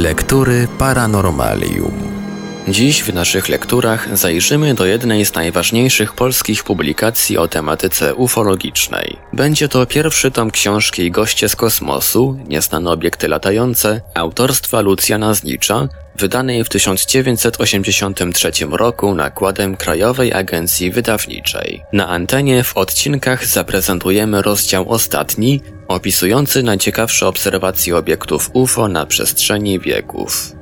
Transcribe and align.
Lektury 0.00 0.64
Paranormalium. 0.80 2.09
Dziś 2.70 3.02
w 3.02 3.14
naszych 3.14 3.48
lekturach 3.48 4.18
zajrzymy 4.18 4.74
do 4.74 4.86
jednej 4.86 5.24
z 5.24 5.34
najważniejszych 5.34 6.12
polskich 6.12 6.64
publikacji 6.64 7.38
o 7.38 7.48
tematyce 7.48 8.14
ufologicznej. 8.14 9.16
Będzie 9.32 9.68
to 9.68 9.86
pierwszy 9.86 10.30
tom 10.30 10.50
książki 10.50 11.10
Goście 11.10 11.48
z 11.48 11.56
kosmosu, 11.56 12.38
nieznane 12.48 12.90
obiekty 12.90 13.28
latające, 13.28 14.00
autorstwa 14.14 14.80
Lucjana 14.80 15.34
Znicza, 15.34 15.88
wydanej 16.16 16.64
w 16.64 16.68
1983 16.68 18.50
roku 18.70 19.14
nakładem 19.14 19.76
Krajowej 19.76 20.32
Agencji 20.32 20.90
Wydawniczej. 20.90 21.82
Na 21.92 22.08
antenie 22.08 22.64
w 22.64 22.76
odcinkach 22.76 23.46
zaprezentujemy 23.46 24.42
rozdział 24.42 24.90
ostatni, 24.90 25.60
opisujący 25.88 26.62
najciekawsze 26.62 27.26
obserwacje 27.26 27.96
obiektów 27.96 28.50
UFO 28.52 28.88
na 28.88 29.06
przestrzeni 29.06 29.80
wieków. 29.80 30.59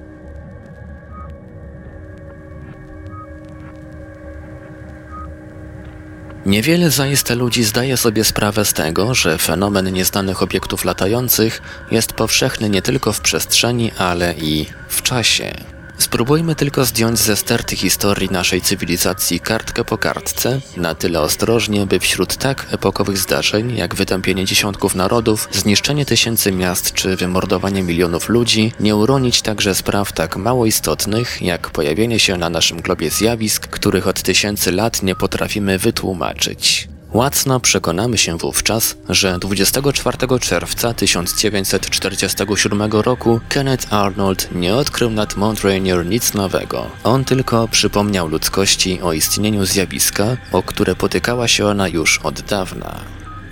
Niewiele 6.48 6.90
zaiste 6.90 7.34
ludzi 7.34 7.64
zdaje 7.64 7.96
sobie 7.96 8.24
sprawę 8.24 8.64
z 8.64 8.72
tego, 8.72 9.14
że 9.14 9.38
fenomen 9.38 9.92
nieznanych 9.92 10.42
obiektów 10.42 10.84
latających 10.84 11.62
jest 11.90 12.12
powszechny 12.12 12.70
nie 12.70 12.82
tylko 12.82 13.12
w 13.12 13.20
przestrzeni, 13.20 13.92
ale 13.98 14.34
i 14.34 14.66
w 14.88 15.02
czasie. 15.02 15.77
Spróbujmy 15.98 16.54
tylko 16.54 16.84
zdjąć 16.84 17.18
ze 17.18 17.36
sterty 17.36 17.76
historii 17.76 18.28
naszej 18.30 18.60
cywilizacji 18.60 19.40
kartkę 19.40 19.84
po 19.84 19.98
kartce, 19.98 20.60
na 20.76 20.94
tyle 20.94 21.20
ostrożnie, 21.20 21.86
by 21.86 22.00
wśród 22.00 22.36
tak 22.36 22.66
epokowych 22.70 23.18
zdarzeń, 23.18 23.76
jak 23.76 23.94
wytępienie 23.94 24.44
dziesiątków 24.44 24.94
narodów, 24.94 25.48
zniszczenie 25.52 26.06
tysięcy 26.06 26.52
miast 26.52 26.92
czy 26.92 27.16
wymordowanie 27.16 27.82
milionów 27.82 28.28
ludzi, 28.28 28.72
nie 28.80 28.96
uronić 28.96 29.42
także 29.42 29.74
spraw 29.74 30.12
tak 30.12 30.36
mało 30.36 30.66
istotnych, 30.66 31.42
jak 31.42 31.70
pojawienie 31.70 32.18
się 32.18 32.36
na 32.36 32.50
naszym 32.50 32.80
globie 32.80 33.10
zjawisk, 33.10 33.66
których 33.66 34.06
od 34.06 34.22
tysięcy 34.22 34.72
lat 34.72 35.02
nie 35.02 35.14
potrafimy 35.14 35.78
wytłumaczyć. 35.78 36.88
Łacno 37.18 37.60
przekonamy 37.60 38.18
się 38.18 38.38
wówczas, 38.38 38.96
że 39.08 39.38
24 39.38 40.38
czerwca 40.40 40.94
1947 40.94 42.92
roku 42.92 43.40
Kenneth 43.48 43.92
Arnold 43.92 44.48
nie 44.52 44.74
odkrył 44.74 45.10
nad 45.10 45.36
Mount 45.36 45.60
Rainier 45.60 46.06
nic 46.06 46.34
nowego. 46.34 46.86
On 47.04 47.24
tylko 47.24 47.68
przypomniał 47.68 48.28
ludzkości 48.28 49.00
o 49.02 49.12
istnieniu 49.12 49.64
zjawiska, 49.64 50.36
o 50.52 50.62
które 50.62 50.94
potykała 50.94 51.48
się 51.48 51.66
ona 51.66 51.88
już 51.88 52.18
od 52.18 52.40
dawna. 52.40 53.00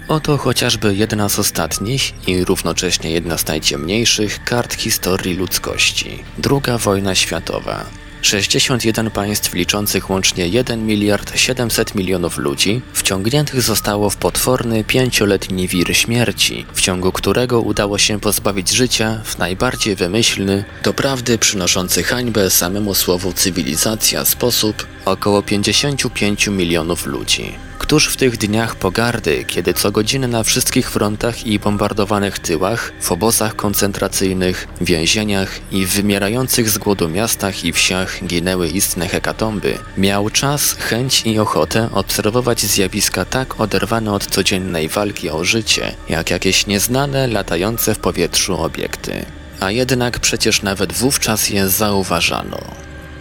Oto 0.09 0.37
chociażby 0.37 0.95
jedna 0.95 1.29
z 1.29 1.39
ostatnich 1.39 2.29
i 2.29 2.45
równocześnie 2.45 3.11
jedna 3.11 3.39
z 3.39 3.47
najciemniejszych 3.47 4.45
kart 4.45 4.75
historii 4.75 5.35
ludzkości. 5.35 6.25
Druga 6.39 6.79
wojna 6.79 7.15
światowa. 7.15 8.06
61 8.27 9.11
państw 9.11 9.55
liczących 9.55 10.11
łącznie 10.11 10.49
1 10.49 10.87
miliard 10.87 11.39
700 11.39 11.95
milionów 11.95 12.39
ludzi 12.39 12.81
wciągniętych 12.93 13.63
zostało 13.63 14.11
w 14.11 14.17
potworny 14.17 14.85
pięcioletni 14.85 15.69
wir 15.69 15.97
śmierci, 15.97 16.67
w 16.75 16.81
ciągu 16.81 17.13
którego 17.13 17.61
udało 17.61 17.99
się 17.99 18.21
pozbawić 18.21 18.71
życia 18.71 19.21
w 19.25 19.39
najbardziej 19.39 19.97
wymyślny, 19.97 20.65
doprawdy 20.85 21.39
przynoszący 21.39 22.03
hańbę 22.03 22.51
samemu 22.51 22.95
słowu 22.95 23.33
cywilizacja 23.33 24.25
sposób 24.25 24.87
około 25.05 25.43
55 25.43 26.47
milionów 26.47 27.07
ludzi. 27.07 27.67
Któż 27.79 28.09
w 28.09 28.17
tych 28.17 28.37
dniach 28.37 28.77
pogardy, 28.77 29.45
kiedy 29.45 29.75
co 29.75 29.93
godzinę 29.93 30.29
na 30.29 30.43
wszystkich 30.43 30.91
frontach 30.91 31.47
i 31.47 31.59
bombardowanych 31.59 32.39
tyłach, 32.39 32.93
w 33.01 33.13
obozach 33.13 33.57
koncentracyjnych, 33.57 34.69
więzieniach 34.81 35.61
i 35.73 35.87
w 35.87 35.91
wymierających 35.91 36.71
z 36.71 36.79
głodu 36.79 37.09
miastach 37.09 37.65
i 37.65 37.73
wsiach 37.73 38.16
ginęły 38.25 38.69
istne 38.69 39.09
hekatomby, 39.09 39.79
miał 39.97 40.31
czas, 40.31 40.73
chęć 40.73 41.23
i 41.27 41.39
ochotę 41.39 41.89
obserwować 41.93 42.61
zjawiska 42.61 43.25
tak 43.25 43.61
oderwane 43.61 44.13
od 44.13 44.27
codziennej 44.27 44.89
walki 44.89 45.31
o 45.31 45.45
życie, 45.45 45.95
jak 46.09 46.31
jakieś 46.31 46.67
nieznane, 46.67 47.27
latające 47.27 47.95
w 47.95 47.99
powietrzu 47.99 48.63
obiekty. 48.63 49.25
A 49.61 49.71
jednak 49.71 50.21
przecież 50.21 50.63
nawet 50.63 50.93
wówczas 50.93 51.51
je 51.51 51.69
zauważano. 51.69 52.59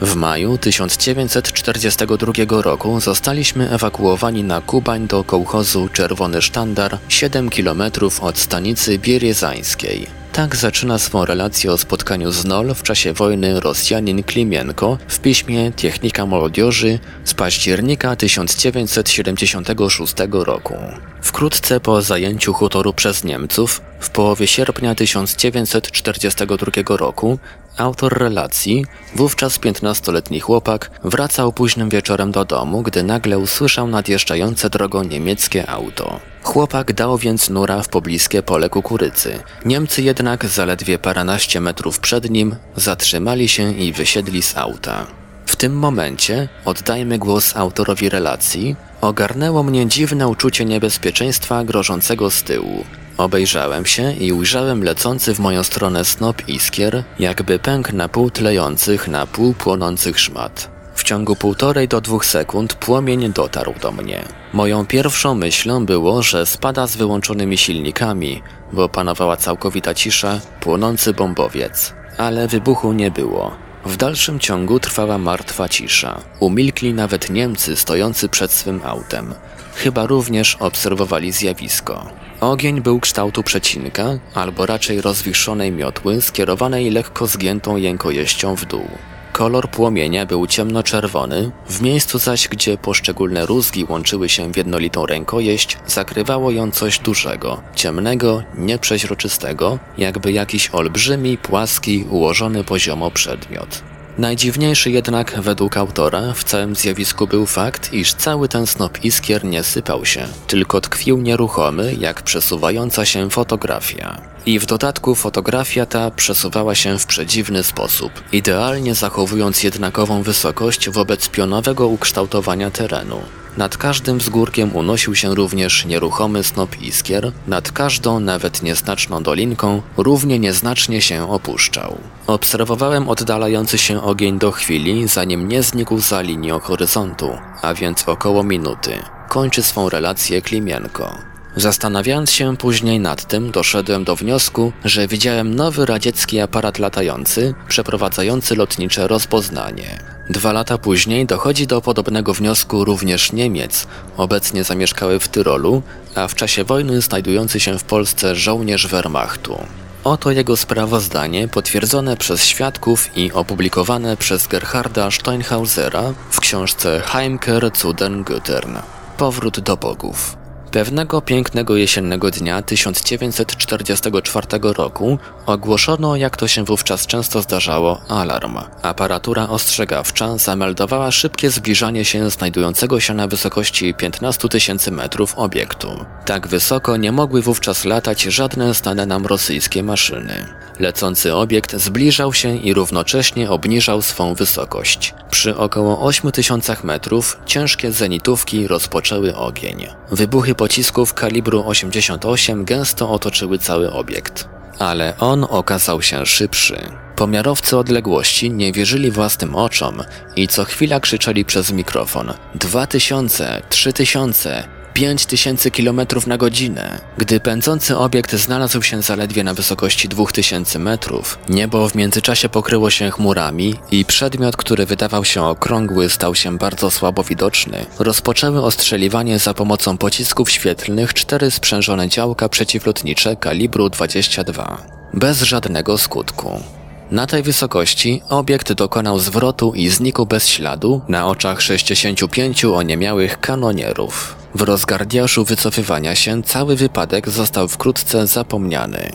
W 0.01 0.15
maju 0.15 0.57
1942 0.57 2.61
roku 2.61 2.99
zostaliśmy 2.99 3.69
ewakuowani 3.69 4.43
na 4.43 4.61
Kubań 4.61 5.07
do 5.07 5.23
kołchozu 5.23 5.89
Czerwony 5.93 6.41
Sztandar 6.41 6.97
7 7.09 7.49
km 7.49 7.83
od 8.21 8.37
stanicy 8.37 8.99
Bieriezańskiej. 8.99 10.24
Tak 10.35 10.55
zaczyna 10.55 10.99
swą 10.99 11.25
relację 11.25 11.71
o 11.71 11.77
spotkaniu 11.77 12.31
z 12.31 12.45
Nol 12.45 12.75
w 12.75 12.83
czasie 12.83 13.13
wojny 13.13 13.59
Rosjanin 13.59 14.23
Klimienko 14.23 14.97
w 15.07 15.19
piśmie 15.19 15.71
Technika 15.71 16.25
Młodioży 16.25 16.99
z 17.23 17.33
października 17.33 18.15
1976 18.15 20.13
roku. 20.31 20.75
Wkrótce 21.21 21.79
po 21.79 22.01
zajęciu 22.01 22.53
hutoru 22.53 22.93
przez 22.93 23.23
Niemców, 23.23 23.81
w 23.99 24.09
połowie 24.09 24.47
sierpnia 24.47 24.95
1942 24.95 26.97
roku, 26.97 27.39
autor 27.77 28.17
relacji, 28.17 28.85
wówczas 29.15 29.59
15-letni 29.59 30.39
chłopak, 30.39 30.91
wracał 31.03 31.53
późnym 31.53 31.89
wieczorem 31.89 32.31
do 32.31 32.45
domu, 32.45 32.81
gdy 32.81 33.03
nagle 33.03 33.39
usłyszał 33.39 33.87
nadjeżdżające 33.87 34.69
drogą 34.69 35.03
niemieckie 35.03 35.69
auto. 35.69 36.34
Chłopak 36.45 36.93
dał 36.93 37.17
więc 37.17 37.49
nura 37.49 37.81
w 37.81 37.89
pobliskie 37.89 38.43
pole 38.43 38.69
kukurydzy. 38.69 39.39
Niemcy 39.65 40.01
jednak 40.01 40.45
zaledwie 40.45 40.99
paranaście 40.99 41.61
metrów 41.61 41.99
przed 41.99 42.29
nim 42.29 42.55
zatrzymali 42.75 43.47
się 43.49 43.73
i 43.73 43.93
wysiedli 43.93 44.41
z 44.41 44.57
auta. 44.57 45.07
W 45.45 45.55
tym 45.55 45.77
momencie, 45.77 46.49
oddajmy 46.65 47.17
głos 47.19 47.57
autorowi 47.57 48.09
relacji, 48.09 48.75
ogarnęło 49.01 49.63
mnie 49.63 49.87
dziwne 49.87 50.27
uczucie 50.27 50.65
niebezpieczeństwa 50.65 51.63
grożącego 51.63 52.31
z 52.31 52.43
tyłu. 52.43 52.85
Obejrzałem 53.17 53.85
się 53.85 54.13
i 54.13 54.31
ujrzałem 54.31 54.83
lecący 54.83 55.33
w 55.33 55.39
moją 55.39 55.63
stronę 55.63 56.05
snop 56.05 56.49
iskier, 56.49 57.03
jakby 57.19 57.59
pęk 57.59 57.93
na 57.93 58.09
pół 58.09 58.29
tlejących, 58.29 59.07
na 59.07 59.27
pół 59.27 59.53
płonących 59.53 60.19
szmat. 60.19 60.74
W 60.95 61.03
ciągu 61.03 61.35
półtorej 61.35 61.87
do 61.87 62.01
dwóch 62.01 62.25
sekund 62.25 62.73
płomień 62.73 63.33
dotarł 63.33 63.73
do 63.81 63.91
mnie. 63.91 64.23
Moją 64.53 64.85
pierwszą 64.85 65.35
myślą 65.35 65.85
było, 65.85 66.23
że 66.23 66.45
spada 66.45 66.87
z 66.87 66.95
wyłączonymi 66.95 67.57
silnikami, 67.57 68.41
bo 68.73 68.89
panowała 68.89 69.37
całkowita 69.37 69.93
cisza, 69.93 70.39
płonący 70.59 71.13
bombowiec. 71.13 71.93
Ale 72.17 72.47
wybuchu 72.47 72.93
nie 72.93 73.11
było. 73.11 73.51
W 73.85 73.97
dalszym 73.97 74.39
ciągu 74.39 74.79
trwała 74.79 75.17
martwa 75.17 75.69
cisza. 75.69 76.21
Umilkli 76.39 76.93
nawet 76.93 77.29
Niemcy 77.29 77.75
stojący 77.75 78.29
przed 78.29 78.51
swym 78.51 78.81
autem. 78.83 79.33
Chyba 79.75 80.05
również 80.05 80.55
obserwowali 80.55 81.31
zjawisko. 81.31 82.05
Ogień 82.41 82.81
był 82.81 82.99
kształtu 82.99 83.43
przecinka, 83.43 84.05
albo 84.33 84.65
raczej 84.65 85.01
rozwiszonej 85.01 85.71
miotły 85.71 86.21
skierowanej 86.21 86.91
lekko 86.91 87.27
zgiętą 87.27 87.77
jękojeścią 87.77 88.55
w 88.55 88.65
dół. 88.65 88.87
Kolor 89.35 89.69
płomienia 89.69 90.25
był 90.25 90.47
ciemnoczerwony, 90.47 91.51
w 91.67 91.81
miejscu 91.81 92.19
zaś, 92.19 92.47
gdzie 92.47 92.77
poszczególne 92.77 93.45
rózgi 93.45 93.85
łączyły 93.89 94.29
się 94.29 94.51
w 94.51 94.57
jednolitą 94.57 95.05
rękojeść, 95.05 95.77
zakrywało 95.87 96.51
ją 96.51 96.71
coś 96.71 96.99
dużego, 96.99 97.61
ciemnego, 97.75 98.43
nieprzeźroczystego, 98.57 99.79
jakby 99.97 100.31
jakiś 100.31 100.69
olbrzymi, 100.69 101.37
płaski, 101.37 102.05
ułożony 102.09 102.63
poziomo 102.63 103.11
przedmiot. 103.11 103.94
Najdziwniejszy 104.17 104.91
jednak 104.91 105.41
według 105.41 105.77
autora 105.77 106.33
w 106.33 106.43
całym 106.43 106.75
zjawisku 106.75 107.27
był 107.27 107.45
fakt, 107.45 107.93
iż 107.93 108.13
cały 108.13 108.49
ten 108.49 108.67
snop 108.67 109.05
iskier 109.05 109.43
nie 109.45 109.63
sypał 109.63 110.05
się, 110.05 110.27
tylko 110.47 110.81
tkwił 110.81 111.17
nieruchomy, 111.17 111.95
jak 111.99 112.21
przesuwająca 112.21 113.05
się 113.05 113.29
fotografia. 113.29 114.21
I 114.45 114.59
w 114.59 114.65
dodatku 114.65 115.15
fotografia 115.15 115.85
ta 115.85 116.11
przesuwała 116.11 116.75
się 116.75 116.99
w 116.99 117.05
przedziwny 117.05 117.63
sposób, 117.63 118.11
idealnie 118.31 118.95
zachowując 118.95 119.63
jednakową 119.63 120.23
wysokość 120.23 120.89
wobec 120.89 121.29
pionowego 121.29 121.87
ukształtowania 121.87 122.71
terenu. 122.71 123.21
Nad 123.57 123.77
każdym 123.77 124.17
wzgórkiem 124.17 124.75
unosił 124.75 125.15
się 125.15 125.35
również 125.35 125.85
nieruchomy 125.85 126.43
snop 126.43 126.81
iskier, 126.81 127.31
nad 127.47 127.71
każdą, 127.71 128.19
nawet 128.19 128.63
nieznaczną 128.63 129.23
dolinką, 129.23 129.81
równie 129.97 130.39
nieznacznie 130.39 131.01
się 131.01 131.31
opuszczał. 131.31 131.97
Obserwowałem 132.27 133.09
oddalający 133.09 133.77
się 133.77 134.03
ogień 134.03 134.39
do 134.39 134.51
chwili, 134.51 135.07
zanim 135.07 135.47
nie 135.47 135.63
znikł 135.63 135.99
za 135.99 136.21
linią 136.21 136.59
horyzontu, 136.59 137.29
a 137.61 137.73
więc 137.73 138.07
około 138.07 138.43
minuty. 138.43 138.91
Kończy 139.29 139.63
swą 139.63 139.89
relację 139.89 140.41
Klimienko. 140.41 141.34
Zastanawiając 141.57 142.31
się 142.31 142.57
później 142.57 142.99
nad 142.99 143.27
tym, 143.27 143.51
doszedłem 143.51 144.03
do 144.03 144.15
wniosku, 144.15 144.73
że 144.85 145.07
widziałem 145.07 145.55
nowy 145.55 145.85
radziecki 145.85 146.39
aparat 146.39 146.79
latający, 146.79 147.53
przeprowadzający 147.67 148.55
lotnicze 148.55 149.07
rozpoznanie. 149.07 149.99
Dwa 150.29 150.53
lata 150.53 150.77
później 150.77 151.25
dochodzi 151.25 151.67
do 151.67 151.81
podobnego 151.81 152.33
wniosku 152.33 152.85
również 152.85 153.31
Niemiec, 153.31 153.87
obecnie 154.17 154.63
zamieszkały 154.63 155.19
w 155.19 155.27
Tyrolu, 155.27 155.81
a 156.15 156.27
w 156.27 156.35
czasie 156.35 156.63
wojny 156.63 157.01
znajdujący 157.01 157.59
się 157.59 157.79
w 157.79 157.83
Polsce 157.83 158.35
żołnierz 158.35 158.87
Wehrmachtu. 158.87 159.59
Oto 160.03 160.31
jego 160.31 160.57
sprawozdanie 160.57 161.47
potwierdzone 161.47 162.17
przez 162.17 162.45
świadków 162.45 163.17
i 163.17 163.31
opublikowane 163.31 164.17
przez 164.17 164.47
Gerharda 164.47 165.11
Steinhausera 165.11 166.13
w 166.29 166.39
książce 166.39 167.01
Heimkehr 167.05 167.71
zu 167.75 167.93
den 167.93 168.23
Göttern. 168.23 168.81
Powrót 169.17 169.59
do 169.59 169.77
bogów. 169.77 170.44
Pewnego 170.75 171.21
pięknego 171.21 171.75
jesiennego 171.75 172.31
dnia 172.31 172.61
1944 172.61 174.47
roku 174.61 175.19
ogłoszono, 175.45 176.15
jak 176.15 176.37
to 176.37 176.47
się 176.47 176.63
wówczas 176.63 177.07
często 177.07 177.41
zdarzało, 177.41 178.01
alarm. 178.09 178.57
Aparatura 178.81 179.49
ostrzegawcza 179.49 180.37
zameldowała 180.37 181.11
szybkie 181.11 181.49
zbliżanie 181.49 182.05
się 182.05 182.29
znajdującego 182.29 182.99
się 182.99 183.13
na 183.13 183.27
wysokości 183.27 183.93
15 183.93 184.49
tysięcy 184.49 184.91
metrów 184.91 185.33
obiektu. 185.37 186.05
Tak 186.25 186.47
wysoko 186.47 186.97
nie 186.97 187.11
mogły 187.11 187.41
wówczas 187.41 187.85
latać 187.85 188.21
żadne 188.21 188.73
znane 188.73 189.05
nam 189.05 189.25
rosyjskie 189.25 189.83
maszyny. 189.83 190.45
Lecący 190.79 191.35
obiekt 191.35 191.75
zbliżał 191.75 192.33
się 192.33 192.55
i 192.55 192.73
równocześnie 192.73 193.49
obniżał 193.51 194.01
swą 194.01 194.33
wysokość. 194.33 195.13
Przy 195.31 195.57
około 195.57 196.01
8 196.01 196.31
tysiącach 196.31 196.83
metrów 196.83 197.37
ciężkie 197.45 197.91
zenitówki 197.91 198.67
rozpoczęły 198.67 199.35
ogień. 199.35 199.87
Wybuchy 200.11 200.55
pocisków 200.65 201.13
kalibru 201.13 201.63
88 201.67 202.65
gęsto 202.65 203.11
otoczyły 203.11 203.59
cały 203.59 203.91
obiekt. 203.91 204.47
Ale 204.79 205.17
on 205.17 205.45
okazał 205.49 206.01
się 206.01 206.25
szybszy. 206.25 206.77
Pomiarowcy 207.15 207.77
odległości 207.77 208.51
nie 208.51 208.71
wierzyli 208.71 209.11
własnym 209.11 209.55
oczom 209.55 210.03
i 210.35 210.47
co 210.47 210.63
chwila 210.63 210.99
krzyczeli 210.99 211.45
przez 211.45 211.71
mikrofon: 211.71 212.33
2000, 212.55 213.61
3000, 213.69 214.67
5000 214.95 215.71
km 215.71 216.01
na 216.27 216.37
godzinę. 216.37 216.99
Gdy 217.17 217.39
pędzący 217.39 217.97
obiekt 217.97 218.33
znalazł 218.35 218.81
się 218.81 219.01
zaledwie 219.01 219.43
na 219.43 219.53
wysokości 219.53 220.07
2000 220.07 220.79
metrów, 220.79 221.39
niebo 221.49 221.89
w 221.89 221.95
międzyczasie 221.95 222.49
pokryło 222.49 222.89
się 222.89 223.11
chmurami 223.11 223.75
i 223.91 224.05
przedmiot, 224.05 224.57
który 224.57 224.85
wydawał 224.85 225.25
się 225.25 225.43
okrągły, 225.43 226.09
stał 226.09 226.35
się 226.35 226.57
bardzo 226.57 226.91
słabo 226.91 227.23
widoczny. 227.23 227.85
Rozpoczęły 227.99 228.63
ostrzeliwanie 228.63 229.39
za 229.39 229.53
pomocą 229.53 229.97
pocisków 229.97 230.51
świetlnych 230.51 231.13
cztery 231.13 231.51
sprzężone 231.51 232.09
działka 232.09 232.49
przeciwlotnicze 232.49 233.35
kalibru 233.35 233.89
22. 233.89 234.77
Bez 235.13 235.41
żadnego 235.41 235.97
skutku. 235.97 236.74
Na 237.11 237.27
tej 237.27 237.43
wysokości 237.43 238.21
obiekt 238.29 238.73
dokonał 238.73 239.19
zwrotu 239.19 239.73
i 239.75 239.89
znikł 239.89 240.25
bez 240.25 240.47
śladu 240.47 241.01
na 241.07 241.27
oczach 241.27 241.61
65 241.61 242.65
oniemiałych 242.65 243.39
kanonierów. 243.39 244.35
W 244.55 244.61
rozgardiaszu 244.61 245.45
wycofywania 245.45 246.15
się 246.15 246.43
cały 246.43 246.75
wypadek 246.75 247.29
został 247.29 247.67
wkrótce 247.67 248.27
zapomniany. 248.27 249.11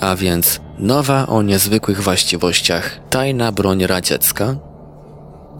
A 0.00 0.16
więc 0.16 0.60
nowa 0.78 1.26
o 1.26 1.42
niezwykłych 1.42 2.02
właściwościach 2.02 3.00
tajna 3.10 3.52
broń 3.52 3.86
radziecka? 3.86 4.56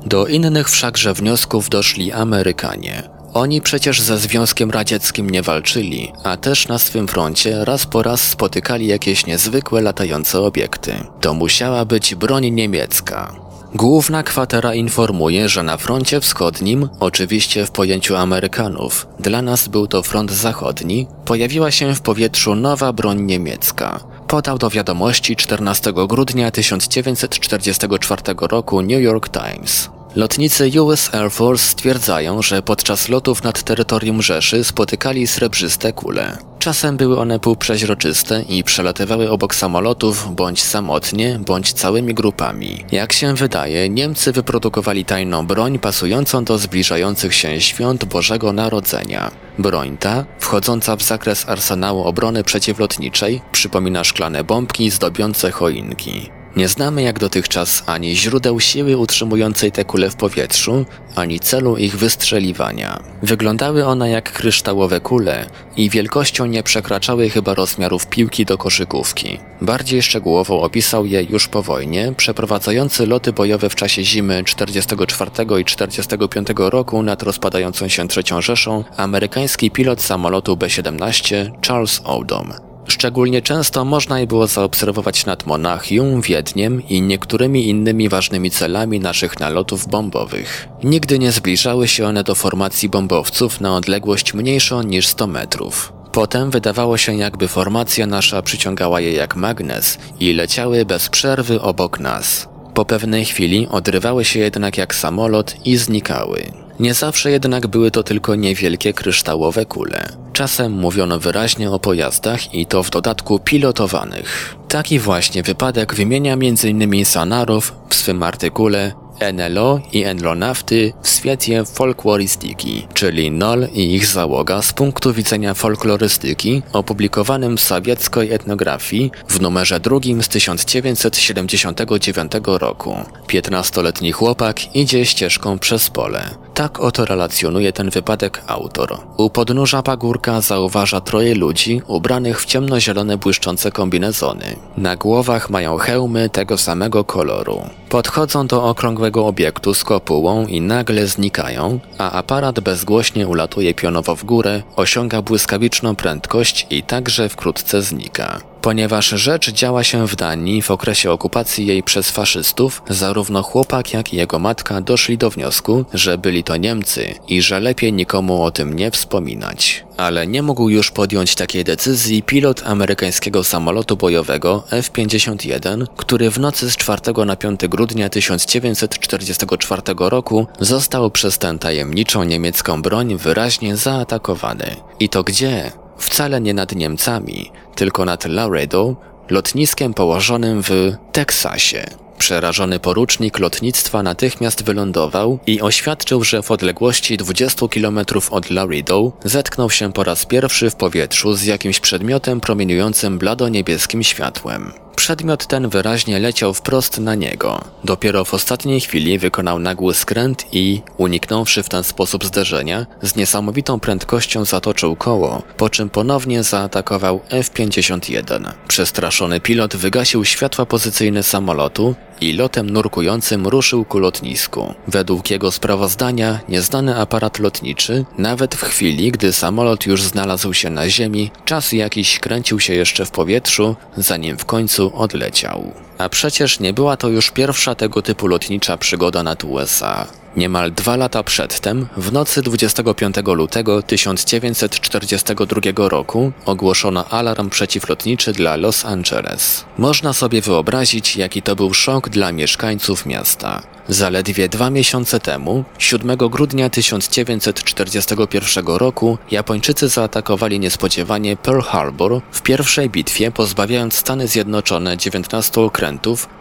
Do 0.06 0.26
innych 0.26 0.70
wszakże 0.70 1.14
wniosków 1.14 1.68
doszli 1.68 2.12
Amerykanie. 2.12 3.15
Oni 3.36 3.60
przecież 3.60 4.00
ze 4.00 4.18
Związkiem 4.18 4.70
Radzieckim 4.70 5.30
nie 5.30 5.42
walczyli, 5.42 6.12
a 6.24 6.36
też 6.36 6.68
na 6.68 6.78
swym 6.78 7.08
froncie 7.08 7.64
raz 7.64 7.86
po 7.86 8.02
raz 8.02 8.20
spotykali 8.20 8.86
jakieś 8.86 9.26
niezwykłe 9.26 9.82
latające 9.82 10.40
obiekty. 10.40 10.94
To 11.20 11.34
musiała 11.34 11.84
być 11.84 12.14
broń 12.14 12.50
niemiecka. 12.50 13.36
Główna 13.74 14.22
kwatera 14.22 14.74
informuje, 14.74 15.48
że 15.48 15.62
na 15.62 15.76
froncie 15.76 16.20
wschodnim, 16.20 16.88
oczywiście 17.00 17.66
w 17.66 17.70
pojęciu 17.70 18.16
Amerykanów, 18.16 19.06
dla 19.20 19.42
nas 19.42 19.68
był 19.68 19.86
to 19.86 20.02
front 20.02 20.32
zachodni, 20.32 21.06
pojawiła 21.24 21.70
się 21.70 21.94
w 21.94 22.00
powietrzu 22.00 22.54
nowa 22.54 22.92
broń 22.92 23.22
niemiecka. 23.22 24.00
Podał 24.28 24.58
do 24.58 24.70
wiadomości 24.70 25.36
14 25.36 25.92
grudnia 26.08 26.50
1944 26.50 28.22
roku 28.40 28.82
New 28.82 29.02
York 29.02 29.28
Times. 29.28 29.95
Lotnicy 30.16 30.82
US 30.82 31.14
Air 31.14 31.30
Force 31.30 31.64
stwierdzają, 31.64 32.42
że 32.42 32.62
podczas 32.62 33.08
lotów 33.08 33.42
nad 33.42 33.62
terytorium 33.62 34.22
Rzeszy 34.22 34.64
spotykali 34.64 35.26
srebrzyste 35.26 35.92
kule. 35.92 36.38
Czasem 36.58 36.96
były 36.96 37.18
one 37.18 37.40
półprzeźroczyste 37.40 38.42
i 38.48 38.64
przelatywały 38.64 39.30
obok 39.30 39.54
samolotów 39.54 40.34
bądź 40.34 40.62
samotnie, 40.62 41.40
bądź 41.46 41.72
całymi 41.72 42.14
grupami. 42.14 42.84
Jak 42.92 43.12
się 43.12 43.34
wydaje, 43.34 43.88
Niemcy 43.88 44.32
wyprodukowali 44.32 45.04
tajną 45.04 45.46
broń 45.46 45.78
pasującą 45.78 46.44
do 46.44 46.58
zbliżających 46.58 47.34
się 47.34 47.60
świąt 47.60 48.04
Bożego 48.04 48.52
Narodzenia. 48.52 49.30
Broń 49.58 49.96
ta, 49.96 50.24
wchodząca 50.38 50.96
w 50.96 51.02
zakres 51.02 51.48
arsenału 51.48 52.02
obrony 52.02 52.44
przeciwlotniczej, 52.44 53.40
przypomina 53.52 54.04
szklane 54.04 54.44
bombki 54.44 54.90
zdobiące 54.90 55.50
choinki. 55.50 56.35
Nie 56.56 56.68
znamy 56.68 57.02
jak 57.02 57.18
dotychczas 57.18 57.82
ani 57.86 58.16
źródeł 58.16 58.60
siły 58.60 58.96
utrzymującej 58.96 59.72
te 59.72 59.84
kule 59.84 60.10
w 60.10 60.16
powietrzu, 60.16 60.84
ani 61.14 61.40
celu 61.40 61.76
ich 61.76 61.96
wystrzeliwania. 61.96 63.02
Wyglądały 63.22 63.84
one 63.86 64.10
jak 64.10 64.32
kryształowe 64.32 65.00
kule 65.00 65.46
i 65.76 65.90
wielkością 65.90 66.46
nie 66.46 66.62
przekraczały 66.62 67.30
chyba 67.30 67.54
rozmiarów 67.54 68.06
piłki 68.06 68.44
do 68.44 68.58
koszykówki. 68.58 69.38
Bardziej 69.60 70.02
szczegółowo 70.02 70.62
opisał 70.62 71.06
je 71.06 71.22
już 71.22 71.48
po 71.48 71.62
wojnie 71.62 72.12
przeprowadzający 72.16 73.06
loty 73.06 73.32
bojowe 73.32 73.70
w 73.70 73.74
czasie 73.74 74.04
zimy 74.04 74.44
44 74.44 75.30
i 75.60 75.64
45 75.64 76.48
roku 76.56 77.02
nad 77.02 77.22
rozpadającą 77.22 77.88
się 77.88 78.08
trzecią 78.08 78.40
Rzeszą 78.40 78.84
amerykański 78.96 79.70
pilot 79.70 80.02
samolotu 80.02 80.56
B-17 80.56 81.50
Charles 81.66 82.00
Odom. 82.04 82.65
Szczególnie 82.88 83.42
często 83.42 83.84
można 83.84 84.20
je 84.20 84.26
było 84.26 84.46
zaobserwować 84.46 85.26
nad 85.26 85.46
Monachium, 85.46 86.20
Wiedniem 86.20 86.88
i 86.88 87.02
niektórymi 87.02 87.68
innymi 87.68 88.08
ważnymi 88.08 88.50
celami 88.50 89.00
naszych 89.00 89.40
nalotów 89.40 89.88
bombowych. 89.88 90.68
Nigdy 90.84 91.18
nie 91.18 91.32
zbliżały 91.32 91.88
się 91.88 92.06
one 92.06 92.24
do 92.24 92.34
formacji 92.34 92.88
bombowców 92.88 93.60
na 93.60 93.76
odległość 93.76 94.34
mniejszą 94.34 94.82
niż 94.82 95.06
100 95.06 95.26
metrów. 95.26 95.92
Potem 96.12 96.50
wydawało 96.50 96.96
się 96.96 97.16
jakby 97.16 97.48
formacja 97.48 98.06
nasza 98.06 98.42
przyciągała 98.42 99.00
je 99.00 99.12
jak 99.12 99.36
magnes 99.36 99.98
i 100.20 100.32
leciały 100.32 100.84
bez 100.84 101.08
przerwy 101.08 101.60
obok 101.60 102.00
nas. 102.00 102.48
Po 102.74 102.84
pewnej 102.84 103.24
chwili 103.24 103.68
odrywały 103.68 104.24
się 104.24 104.40
jednak 104.40 104.78
jak 104.78 104.94
samolot 104.94 105.56
i 105.64 105.76
znikały. 105.76 106.65
Nie 106.80 106.94
zawsze 106.94 107.30
jednak 107.30 107.66
były 107.66 107.90
to 107.90 108.02
tylko 108.02 108.34
niewielkie 108.34 108.92
kryształowe 108.92 109.66
kule. 109.66 110.08
Czasem 110.32 110.72
mówiono 110.72 111.18
wyraźnie 111.18 111.70
o 111.70 111.78
pojazdach 111.78 112.54
i 112.54 112.66
to 112.66 112.82
w 112.82 112.90
dodatku 112.90 113.38
pilotowanych. 113.38 114.56
Taki 114.68 114.98
właśnie 114.98 115.42
wypadek 115.42 115.94
wymienia 115.94 116.32
m.in. 116.32 117.04
Sanarow 117.04 117.72
w 117.88 117.94
swym 117.94 118.22
artykule 118.22 118.92
NLO 119.34 119.80
i 119.92 120.04
NLO 120.14 120.34
nafty 120.34 120.92
w 121.02 121.08
świecie 121.08 121.64
folklorystyki, 121.64 122.86
czyli 122.94 123.30
NOL 123.30 123.68
i 123.74 123.94
ich 123.94 124.06
załoga 124.06 124.62
z 124.62 124.72
punktu 124.72 125.12
widzenia 125.12 125.54
folklorystyki, 125.54 126.62
opublikowanym 126.72 127.56
w 127.56 127.60
sowieckiej 127.60 128.32
etnografii 128.32 129.10
w 129.28 129.40
numerze 129.40 129.80
drugim 129.80 130.22
z 130.22 130.28
1979 130.28 132.32
roku. 132.44 132.96
15-letni 133.28 134.12
chłopak 134.12 134.76
idzie 134.76 135.06
ścieżką 135.06 135.58
przez 135.58 135.90
pole. 135.90 136.45
Tak 136.56 136.80
oto 136.80 137.04
relacjonuje 137.04 137.72
ten 137.72 137.90
wypadek 137.90 138.42
autor. 138.46 138.98
U 139.16 139.30
podnóża 139.30 139.82
pagórka 139.82 140.40
zauważa 140.40 141.00
troje 141.00 141.34
ludzi 141.34 141.82
ubranych 141.86 142.40
w 142.40 142.44
ciemnozielone 142.44 143.18
błyszczące 143.18 143.72
kombinezony. 143.72 144.56
Na 144.76 144.96
głowach 144.96 145.50
mają 145.50 145.76
hełmy 145.76 146.28
tego 146.30 146.58
samego 146.58 147.04
koloru. 147.04 147.60
Podchodzą 147.88 148.46
do 148.46 148.64
okrągłego 148.64 149.26
obiektu 149.26 149.74
z 149.74 149.84
kopułą 149.84 150.46
i 150.46 150.60
nagle 150.60 151.06
znikają, 151.06 151.80
a 151.98 152.12
aparat 152.12 152.60
bezgłośnie 152.60 153.28
ulatuje 153.28 153.74
pionowo 153.74 154.16
w 154.16 154.24
górę, 154.24 154.62
osiąga 154.76 155.22
błyskawiczną 155.22 155.96
prędkość 155.96 156.66
i 156.70 156.82
także 156.82 157.28
wkrótce 157.28 157.82
znika. 157.82 158.55
Ponieważ 158.66 159.08
rzecz 159.08 159.50
działa 159.50 159.84
się 159.84 160.06
w 160.06 160.16
Danii 160.16 160.62
w 160.62 160.70
okresie 160.70 161.10
okupacji 161.10 161.66
jej 161.66 161.82
przez 161.82 162.10
faszystów, 162.10 162.82
zarówno 162.88 163.42
chłopak 163.42 163.92
jak 163.92 164.12
i 164.12 164.16
jego 164.16 164.38
matka 164.38 164.80
doszli 164.80 165.18
do 165.18 165.30
wniosku, 165.30 165.84
że 165.94 166.18
byli 166.18 166.44
to 166.44 166.56
Niemcy 166.56 167.14
i 167.28 167.42
że 167.42 167.60
lepiej 167.60 167.92
nikomu 167.92 168.42
o 168.42 168.50
tym 168.50 168.76
nie 168.76 168.90
wspominać. 168.90 169.84
Ale 169.96 170.26
nie 170.26 170.42
mógł 170.42 170.68
już 170.68 170.90
podjąć 170.90 171.34
takiej 171.34 171.64
decyzji 171.64 172.22
pilot 172.22 172.62
amerykańskiego 172.64 173.44
samolotu 173.44 173.96
bojowego 173.96 174.64
F-51, 174.70 175.86
który 175.96 176.30
w 176.30 176.38
nocy 176.38 176.70
z 176.70 176.76
4 176.76 177.00
na 177.26 177.36
5 177.36 177.60
grudnia 177.68 178.08
1944 178.08 179.82
roku 179.98 180.46
został 180.60 181.10
przez 181.10 181.38
tę 181.38 181.58
tajemniczą 181.58 182.24
niemiecką 182.24 182.82
broń 182.82 183.16
wyraźnie 183.16 183.76
zaatakowany. 183.76 184.76
I 185.00 185.08
to 185.08 185.22
gdzie? 185.22 185.85
Wcale 185.98 186.40
nie 186.40 186.54
nad 186.54 186.72
Niemcami, 186.72 187.50
tylko 187.74 188.04
nad 188.04 188.24
Laredo, 188.24 188.96
lotniskiem 189.30 189.94
położonym 189.94 190.62
w 190.62 190.92
Teksasie. 191.12 191.84
Przerażony 192.18 192.78
porucznik 192.78 193.38
lotnictwa 193.38 194.02
natychmiast 194.02 194.64
wylądował 194.64 195.38
i 195.46 195.60
oświadczył, 195.60 196.24
że 196.24 196.42
w 196.42 196.50
odległości 196.50 197.16
20 197.16 197.68
km 197.68 198.00
od 198.30 198.50
Laredo 198.50 199.12
zetknął 199.24 199.70
się 199.70 199.92
po 199.92 200.04
raz 200.04 200.26
pierwszy 200.26 200.70
w 200.70 200.76
powietrzu 200.76 201.34
z 201.34 201.44
jakimś 201.44 201.80
przedmiotem 201.80 202.40
promieniującym 202.40 203.18
blado-niebieskim 203.18 204.02
światłem. 204.02 204.72
Przedmiot 204.96 205.46
ten 205.46 205.68
wyraźnie 205.68 206.18
leciał 206.18 206.54
wprost 206.54 206.98
na 206.98 207.14
niego. 207.14 207.64
Dopiero 207.84 208.24
w 208.24 208.34
ostatniej 208.34 208.80
chwili 208.80 209.18
wykonał 209.18 209.58
nagły 209.58 209.94
skręt 209.94 210.46
i, 210.52 210.82
uniknąwszy 210.96 211.62
w 211.62 211.68
ten 211.68 211.84
sposób 211.84 212.24
zderzenia, 212.24 212.86
z 213.02 213.16
niesamowitą 213.16 213.80
prędkością 213.80 214.44
zatoczył 214.44 214.96
koło, 214.96 215.42
po 215.56 215.70
czym 215.70 215.90
ponownie 215.90 216.42
zaatakował 216.42 217.20
F-51. 217.30 218.52
Przestraszony 218.68 219.40
pilot 219.40 219.76
wygasił 219.76 220.24
światła 220.24 220.66
pozycyjne 220.66 221.22
samolotu 221.22 221.94
i 222.20 222.32
lotem 222.32 222.70
nurkującym 222.70 223.46
ruszył 223.46 223.84
ku 223.84 223.98
lotnisku. 223.98 224.74
Według 224.88 225.30
jego 225.30 225.50
sprawozdania, 225.52 226.40
nieznany 226.48 226.96
aparat 226.96 227.38
lotniczy, 227.38 228.04
nawet 228.18 228.54
w 228.54 228.62
chwili, 228.62 229.12
gdy 229.12 229.32
samolot 229.32 229.86
już 229.86 230.02
znalazł 230.02 230.52
się 230.54 230.70
na 230.70 230.88
ziemi, 230.88 231.30
czas 231.44 231.72
jakiś 231.72 232.18
kręcił 232.18 232.60
się 232.60 232.74
jeszcze 232.74 233.04
w 233.04 233.10
powietrzu, 233.10 233.76
zanim 233.96 234.38
w 234.38 234.44
końcu 234.44 234.92
odleciał. 234.94 235.85
A 235.98 236.08
przecież 236.08 236.60
nie 236.60 236.72
była 236.72 236.96
to 236.96 237.08
już 237.08 237.30
pierwsza 237.30 237.74
tego 237.74 238.02
typu 238.02 238.26
lotnicza 238.26 238.76
przygoda 238.76 239.22
nad 239.22 239.44
USA. 239.44 240.06
Niemal 240.36 240.72
dwa 240.72 240.96
lata 240.96 241.22
przedtem, 241.22 241.86
w 241.96 242.12
nocy 242.12 242.42
25 242.42 243.16
lutego 243.26 243.82
1942 243.82 245.88
roku, 245.88 246.32
ogłoszono 246.44 247.08
alarm 247.08 247.50
przeciwlotniczy 247.50 248.32
dla 248.32 248.56
Los 248.56 248.84
Angeles. 248.84 249.64
Można 249.78 250.12
sobie 250.12 250.40
wyobrazić, 250.40 251.16
jaki 251.16 251.42
to 251.42 251.56
był 251.56 251.74
szok 251.74 252.08
dla 252.08 252.32
mieszkańców 252.32 253.06
miasta. 253.06 253.62
Zaledwie 253.88 254.48
dwa 254.48 254.70
miesiące 254.70 255.20
temu, 255.20 255.64
7 255.78 256.16
grudnia 256.16 256.70
1941 256.70 258.66
roku, 258.66 259.18
Japończycy 259.30 259.88
zaatakowali 259.88 260.60
niespodziewanie 260.60 261.36
Pearl 261.36 261.60
Harbor 261.60 262.20
w 262.32 262.42
pierwszej 262.42 262.90
bitwie, 262.90 263.30
pozbawiając 263.30 263.94
Stany 263.94 264.28
Zjednoczone 264.28 264.96
19 264.96 265.60
okrętów, 265.60 265.85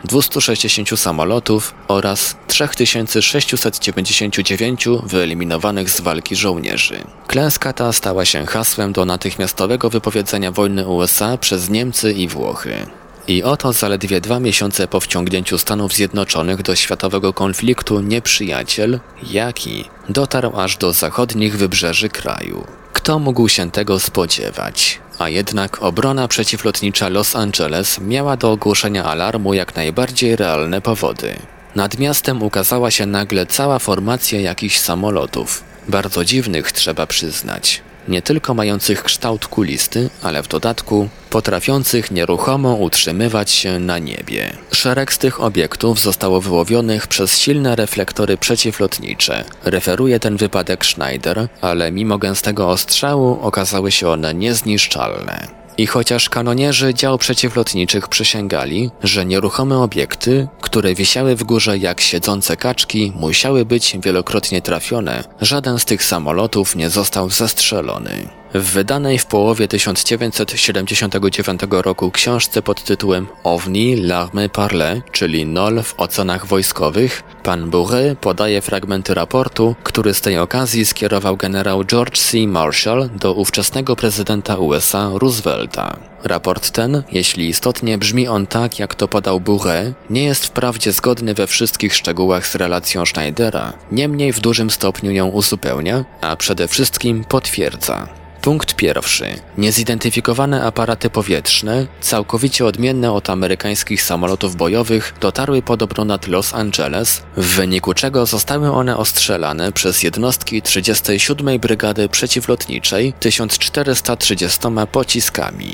260 0.03 0.99
samolotów 0.99 1.73
oraz 1.87 2.35
3699 2.47 4.85
wyeliminowanych 5.03 5.89
z 5.89 6.01
walki 6.01 6.35
żołnierzy. 6.35 7.03
Klęska 7.27 7.73
ta 7.73 7.93
stała 7.93 8.25
się 8.25 8.45
hasłem 8.45 8.93
do 8.93 9.05
natychmiastowego 9.05 9.89
wypowiedzenia 9.89 10.51
wojny 10.51 10.87
USA 10.87 11.37
przez 11.37 11.69
Niemcy 11.69 12.13
i 12.13 12.27
Włochy. 12.27 12.85
I 13.27 13.43
oto 13.43 13.73
zaledwie 13.73 14.21
dwa 14.21 14.39
miesiące 14.39 14.87
po 14.87 14.99
wciągnięciu 14.99 15.57
Stanów 15.57 15.93
Zjednoczonych 15.93 16.61
do 16.61 16.75
światowego 16.75 17.33
konfliktu 17.33 18.01
nieprzyjaciel, 18.01 18.99
jaki 19.31 19.85
dotarł 20.09 20.59
aż 20.59 20.77
do 20.77 20.93
zachodnich 20.93 21.57
wybrzeży 21.57 22.09
kraju. 22.09 22.67
Kto 22.93 23.19
mógł 23.19 23.49
się 23.49 23.71
tego 23.71 23.99
spodziewać? 23.99 24.99
A 25.19 25.29
jednak 25.29 25.83
obrona 25.83 26.27
przeciwlotnicza 26.27 27.09
Los 27.09 27.35
Angeles 27.35 27.99
miała 27.99 28.37
do 28.37 28.51
ogłoszenia 28.51 29.03
alarmu 29.03 29.53
jak 29.53 29.75
najbardziej 29.75 30.35
realne 30.35 30.81
powody. 30.81 31.35
Nad 31.75 31.99
miastem 31.99 32.43
ukazała 32.43 32.91
się 32.91 33.05
nagle 33.05 33.45
cała 33.45 33.79
formacja 33.79 34.39
jakichś 34.39 34.79
samolotów. 34.79 35.63
Bardzo 35.89 36.25
dziwnych, 36.25 36.71
trzeba 36.71 37.07
przyznać 37.07 37.81
nie 38.07 38.21
tylko 38.21 38.53
mających 38.53 39.03
kształt 39.03 39.47
kulisty, 39.47 40.09
ale 40.21 40.43
w 40.43 40.47
dodatku 40.47 41.09
potrafiących 41.29 42.11
nieruchomo 42.11 42.75
utrzymywać 42.75 43.51
się 43.51 43.79
na 43.79 43.99
niebie. 43.99 44.57
Szereg 44.85 45.13
z 45.13 45.17
tych 45.17 45.41
obiektów 45.41 45.99
zostało 45.99 46.41
wyłowionych 46.41 47.07
przez 47.07 47.37
silne 47.37 47.75
reflektory 47.75 48.37
przeciwlotnicze. 48.37 49.43
Referuje 49.63 50.19
ten 50.19 50.37
wypadek 50.37 50.85
Schneider, 50.85 51.47
ale 51.61 51.91
mimo 51.91 52.17
gęstego 52.17 52.69
ostrzału 52.69 53.39
okazały 53.41 53.91
się 53.91 54.09
one 54.09 54.33
niezniszczalne. 54.33 55.47
I 55.77 55.87
chociaż 55.87 56.29
kanonierzy 56.29 56.93
dział 56.93 57.17
przeciwlotniczych 57.17 58.07
przysięgali, 58.07 58.91
że 59.03 59.25
nieruchome 59.25 59.77
obiekty, 59.77 60.47
które 60.61 60.95
wisiały 60.95 61.35
w 61.35 61.43
górze 61.43 61.77
jak 61.77 62.01
siedzące 62.01 62.57
kaczki, 62.57 63.13
musiały 63.15 63.65
być 63.65 63.97
wielokrotnie 64.03 64.61
trafione, 64.61 65.23
żaden 65.41 65.79
z 65.79 65.85
tych 65.85 66.03
samolotów 66.03 66.75
nie 66.75 66.89
został 66.89 67.29
zastrzelony. 67.29 68.29
W 68.59 68.71
wydanej 68.71 69.19
w 69.19 69.25
połowie 69.25 69.67
1979 69.67 71.61
roku 71.71 72.11
książce 72.11 72.61
pod 72.61 72.83
tytułem 72.83 73.27
OVNI 73.43 73.97
l'armée 73.97 74.49
parle, 74.49 75.01
czyli 75.11 75.45
NOL 75.45 75.83
w 75.83 75.93
ocenach 75.97 76.47
wojskowych, 76.47 77.23
pan 77.43 77.69
Bourret 77.69 78.19
podaje 78.19 78.61
fragmenty 78.61 79.13
raportu, 79.13 79.75
który 79.83 80.13
z 80.13 80.21
tej 80.21 80.37
okazji 80.37 80.85
skierował 80.85 81.37
generał 81.37 81.83
George 81.83 82.17
C. 82.17 82.37
Marshall 82.37 83.09
do 83.19 83.33
ówczesnego 83.33 83.95
prezydenta 83.95 84.57
USA 84.57 85.11
Roosevelta. 85.13 85.97
Raport 86.23 86.71
ten, 86.71 87.03
jeśli 87.11 87.49
istotnie 87.49 87.97
brzmi 87.97 88.27
on 88.27 88.47
tak, 88.47 88.79
jak 88.79 88.95
to 88.95 89.07
podał 89.07 89.39
Bourret, 89.39 89.93
nie 90.09 90.23
jest 90.23 90.45
wprawdzie 90.45 90.91
zgodny 90.91 91.33
we 91.33 91.47
wszystkich 91.47 91.95
szczegółach 91.95 92.47
z 92.47 92.55
relacją 92.55 93.05
Schneidera, 93.05 93.73
niemniej 93.91 94.33
w 94.33 94.39
dużym 94.39 94.69
stopniu 94.69 95.11
ją 95.11 95.27
uzupełnia, 95.27 96.05
a 96.21 96.35
przede 96.35 96.67
wszystkim 96.67 97.23
potwierdza. 97.23 98.24
Punkt 98.45 98.75
pierwszy. 98.75 99.25
Niezidentyfikowane 99.57 100.63
aparaty 100.63 101.09
powietrzne, 101.09 101.87
całkowicie 102.01 102.65
odmienne 102.65 103.11
od 103.11 103.29
amerykańskich 103.29 104.01
samolotów 104.01 104.55
bojowych, 104.55 105.13
dotarły 105.21 105.61
podobno 105.61 106.05
nad 106.05 106.27
Los 106.27 106.53
Angeles, 106.53 107.23
w 107.37 107.55
wyniku 107.55 107.93
czego 107.93 108.25
zostały 108.25 108.71
one 108.71 108.97
ostrzelane 108.97 109.71
przez 109.71 110.03
jednostki 110.03 110.61
37 110.61 111.59
Brygady 111.59 112.09
Przeciwlotniczej 112.09 113.13
1430 113.19 114.59
pociskami. 114.91 115.73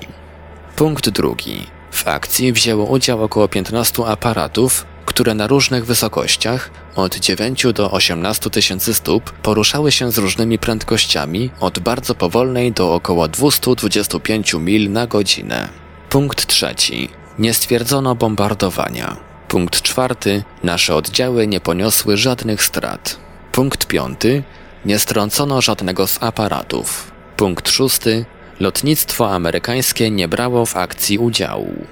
Punkt 0.75 1.09
drugi. 1.09 1.67
W 1.91 2.07
akcji 2.07 2.53
wzięło 2.53 2.85
udział 2.85 3.23
około 3.23 3.47
15 3.47 4.05
aparatów, 4.05 4.85
które 5.05 5.33
na 5.33 5.47
różnych 5.47 5.85
wysokościach, 5.85 6.69
od 6.95 7.15
9 7.15 7.65
do 7.73 7.91
18 7.91 8.49
tysięcy 8.49 8.93
stóp, 8.93 9.31
poruszały 9.31 9.91
się 9.91 10.11
z 10.11 10.17
różnymi 10.17 10.59
prędkościami, 10.59 11.49
od 11.59 11.79
bardzo 11.79 12.15
powolnej 12.15 12.71
do 12.71 12.93
około 12.93 13.27
225 13.27 14.53
mil 14.53 14.91
na 14.91 15.07
godzinę. 15.07 15.69
Punkt 16.09 16.47
trzeci. 16.47 17.09
Nie 17.39 17.53
stwierdzono 17.53 18.15
bombardowania. 18.15 19.17
Punkt 19.47 19.81
czwarty. 19.81 20.43
Nasze 20.63 20.95
oddziały 20.95 21.47
nie 21.47 21.59
poniosły 21.59 22.17
żadnych 22.17 22.63
strat. 22.63 23.19
Punkt 23.51 23.87
piąty. 23.87 24.43
Nie 24.85 24.99
strącono 24.99 25.61
żadnego 25.61 26.07
z 26.07 26.23
aparatów. 26.23 27.11
Punkt 27.37 27.69
szósty. 27.69 28.25
Lotnictwo 28.59 29.31
amerykańskie 29.31 30.11
nie 30.11 30.27
brało 30.27 30.65
w 30.65 30.77
akcji 30.77 31.17
udziału. 31.17 31.85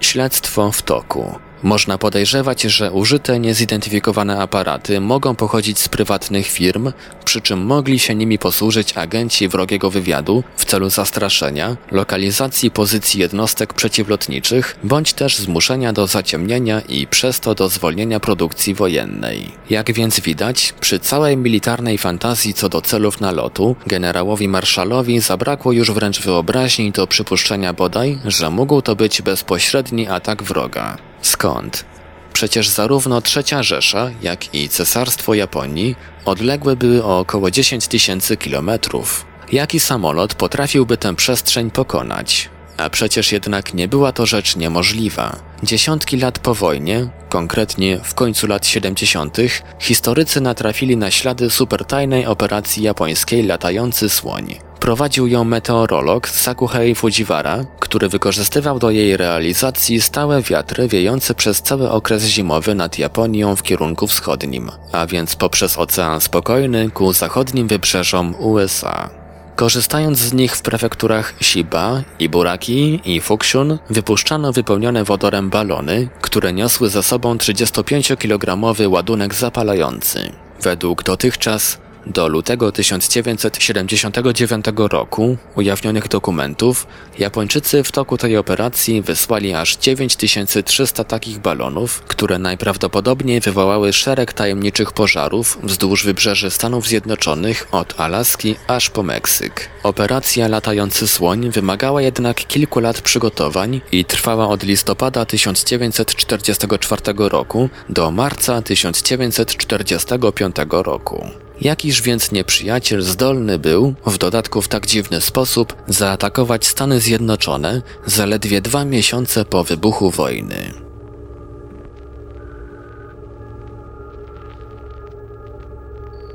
Śledztwo 0.00 0.72
w 0.72 0.82
toku. 0.82 1.38
Można 1.62 1.98
podejrzewać, 1.98 2.62
że 2.62 2.92
użyte 2.92 3.38
niezidentyfikowane 3.38 4.38
aparaty 4.38 5.00
mogą 5.00 5.34
pochodzić 5.34 5.78
z 5.78 5.88
prywatnych 5.88 6.46
firm, 6.46 6.92
przy 7.24 7.40
czym 7.40 7.66
mogli 7.66 7.98
się 7.98 8.14
nimi 8.14 8.38
posłużyć 8.38 8.96
agenci 8.96 9.48
wrogiego 9.48 9.90
wywiadu 9.90 10.44
w 10.56 10.64
celu 10.64 10.90
zastraszenia, 10.90 11.76
lokalizacji 11.90 12.70
pozycji 12.70 13.20
jednostek 13.20 13.74
przeciwlotniczych, 13.74 14.76
bądź 14.84 15.12
też 15.12 15.36
zmuszenia 15.36 15.92
do 15.92 16.06
zaciemnienia 16.06 16.80
i 16.80 17.06
przez 17.06 17.40
to 17.40 17.54
do 17.54 17.68
zwolnienia 17.68 18.20
produkcji 18.20 18.74
wojennej. 18.74 19.52
Jak 19.70 19.92
więc 19.92 20.20
widać, 20.20 20.74
przy 20.80 20.98
całej 20.98 21.36
militarnej 21.36 21.98
fantazji 21.98 22.54
co 22.54 22.68
do 22.68 22.80
celów 22.80 23.20
nalotu, 23.20 23.76
generałowi 23.86 24.48
Marszalowi 24.48 25.20
zabrakło 25.20 25.72
już 25.72 25.90
wręcz 25.90 26.20
wyobraźni 26.20 26.92
do 26.92 27.06
przypuszczenia 27.06 27.72
bodaj, 27.72 28.18
że 28.24 28.50
mógł 28.50 28.82
to 28.82 28.96
być 28.96 29.22
bezpośredni 29.22 30.08
atak 30.08 30.42
wroga. 30.42 31.11
Skąd? 31.22 31.84
Przecież 32.32 32.68
zarówno 32.68 33.20
Trzecia 33.20 33.62
Rzesza, 33.62 34.10
jak 34.22 34.54
i 34.54 34.68
Cesarstwo 34.68 35.34
Japonii 35.34 35.96
odległe 36.24 36.76
były 36.76 37.04
o 37.04 37.18
około 37.18 37.50
10 37.50 37.86
tysięcy 37.86 38.36
kilometrów. 38.36 39.24
Jaki 39.52 39.80
samolot 39.80 40.34
potrafiłby 40.34 40.96
tę 40.96 41.14
przestrzeń 41.16 41.70
pokonać? 41.70 42.50
A 42.76 42.90
przecież 42.90 43.32
jednak 43.32 43.74
nie 43.74 43.88
była 43.88 44.12
to 44.12 44.26
rzecz 44.26 44.56
niemożliwa. 44.56 45.36
Dziesiątki 45.62 46.16
lat 46.16 46.38
po 46.38 46.54
wojnie, 46.54 47.08
konkretnie 47.28 48.00
w 48.04 48.14
końcu 48.14 48.46
lat 48.46 48.66
70., 48.66 49.36
historycy 49.78 50.40
natrafili 50.40 50.96
na 50.96 51.10
ślady 51.10 51.50
supertajnej 51.50 52.26
operacji 52.26 52.82
japońskiej 52.82 53.42
Latający 53.42 54.08
Słoń. 54.08 54.71
Prowadził 54.82 55.26
ją 55.26 55.44
meteorolog 55.44 56.28
Sakuhei 56.28 56.94
Fujiwara, 56.94 57.64
który 57.80 58.08
wykorzystywał 58.08 58.78
do 58.78 58.90
jej 58.90 59.16
realizacji 59.16 60.00
stałe 60.00 60.42
wiatry 60.42 60.88
wiejące 60.88 61.34
przez 61.34 61.62
cały 61.62 61.90
okres 61.90 62.24
zimowy 62.24 62.74
nad 62.74 62.98
Japonią 62.98 63.56
w 63.56 63.62
kierunku 63.62 64.06
wschodnim, 64.06 64.70
a 64.92 65.06
więc 65.06 65.36
poprzez 65.36 65.78
Ocean 65.78 66.20
Spokojny 66.20 66.90
ku 66.90 67.12
zachodnim 67.12 67.68
wybrzeżom 67.68 68.34
USA. 68.38 69.10
Korzystając 69.56 70.18
z 70.18 70.32
nich 70.32 70.56
w 70.56 70.62
prefekturach 70.62 71.34
Shiba, 71.42 72.02
Iburaki 72.18 73.00
i 73.04 73.20
Fukushun 73.20 73.78
wypuszczano 73.90 74.52
wypełnione 74.52 75.04
wodorem 75.04 75.50
balony, 75.50 76.08
które 76.20 76.52
niosły 76.52 76.88
za 76.88 77.02
sobą 77.02 77.34
35-kilogramowy 77.34 78.88
ładunek 78.88 79.34
zapalający. 79.34 80.32
Według 80.60 81.02
dotychczas 81.02 81.78
do 82.06 82.28
lutego 82.28 82.72
1979 82.72 84.66
roku 84.76 85.36
ujawnionych 85.56 86.08
dokumentów 86.08 86.86
Japończycy 87.18 87.82
w 87.84 87.92
toku 87.92 88.18
tej 88.18 88.36
operacji 88.36 89.02
wysłali 89.02 89.54
aż 89.54 89.76
9300 89.76 91.04
takich 91.04 91.38
balonów, 91.38 92.00
które 92.00 92.38
najprawdopodobniej 92.38 93.40
wywołały 93.40 93.92
szereg 93.92 94.32
tajemniczych 94.32 94.92
pożarów 94.92 95.58
wzdłuż 95.62 96.04
wybrzeży 96.04 96.50
Stanów 96.50 96.88
Zjednoczonych 96.88 97.68
od 97.72 98.00
Alaski 98.00 98.56
aż 98.66 98.90
po 98.90 99.02
Meksyk. 99.02 99.68
Operacja 99.82 100.48
Latający 100.48 101.08
Słoń 101.08 101.50
wymagała 101.50 102.02
jednak 102.02 102.36
kilku 102.36 102.80
lat 102.80 103.00
przygotowań 103.00 103.80
i 103.92 104.04
trwała 104.04 104.48
od 104.48 104.62
listopada 104.62 105.24
1944 105.24 107.02
roku 107.16 107.68
do 107.88 108.10
marca 108.10 108.62
1945 108.62 110.56
roku. 110.70 111.26
Jakiż 111.64 112.02
więc 112.02 112.32
nieprzyjaciel 112.32 113.02
zdolny 113.02 113.58
był, 113.58 113.94
w 114.06 114.18
dodatku 114.18 114.62
w 114.62 114.68
tak 114.68 114.86
dziwny 114.86 115.20
sposób, 115.20 115.76
zaatakować 115.86 116.66
Stany 116.66 117.00
Zjednoczone 117.00 117.82
zaledwie 118.06 118.60
dwa 118.60 118.84
miesiące 118.84 119.44
po 119.44 119.64
wybuchu 119.64 120.10
wojny? 120.10 120.72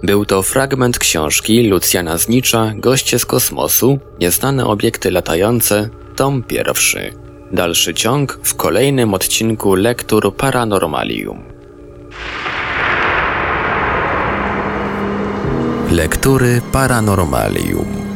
Był 0.04 0.26
to 0.26 0.42
fragment 0.42 1.00
książki 1.00 1.64
Lucjana 1.64 2.18
Znicza 2.18 2.74
Goście 2.76 3.20
z 3.20 3.26
kosmosu, 3.26 4.00
Nieznane 4.20 4.66
obiekty 4.66 5.12
latające, 5.12 5.90
tom 6.16 6.44
pierwszy. 6.44 7.14
Dalszy 7.52 7.94
ciąg 7.94 8.40
w 8.44 8.56
kolejnym 8.56 9.14
odcinku 9.14 9.76
Lektur 9.76 10.36
Paranormalium. 10.36 11.57
Lektury 15.88 16.60
Paranormalium 16.60 18.07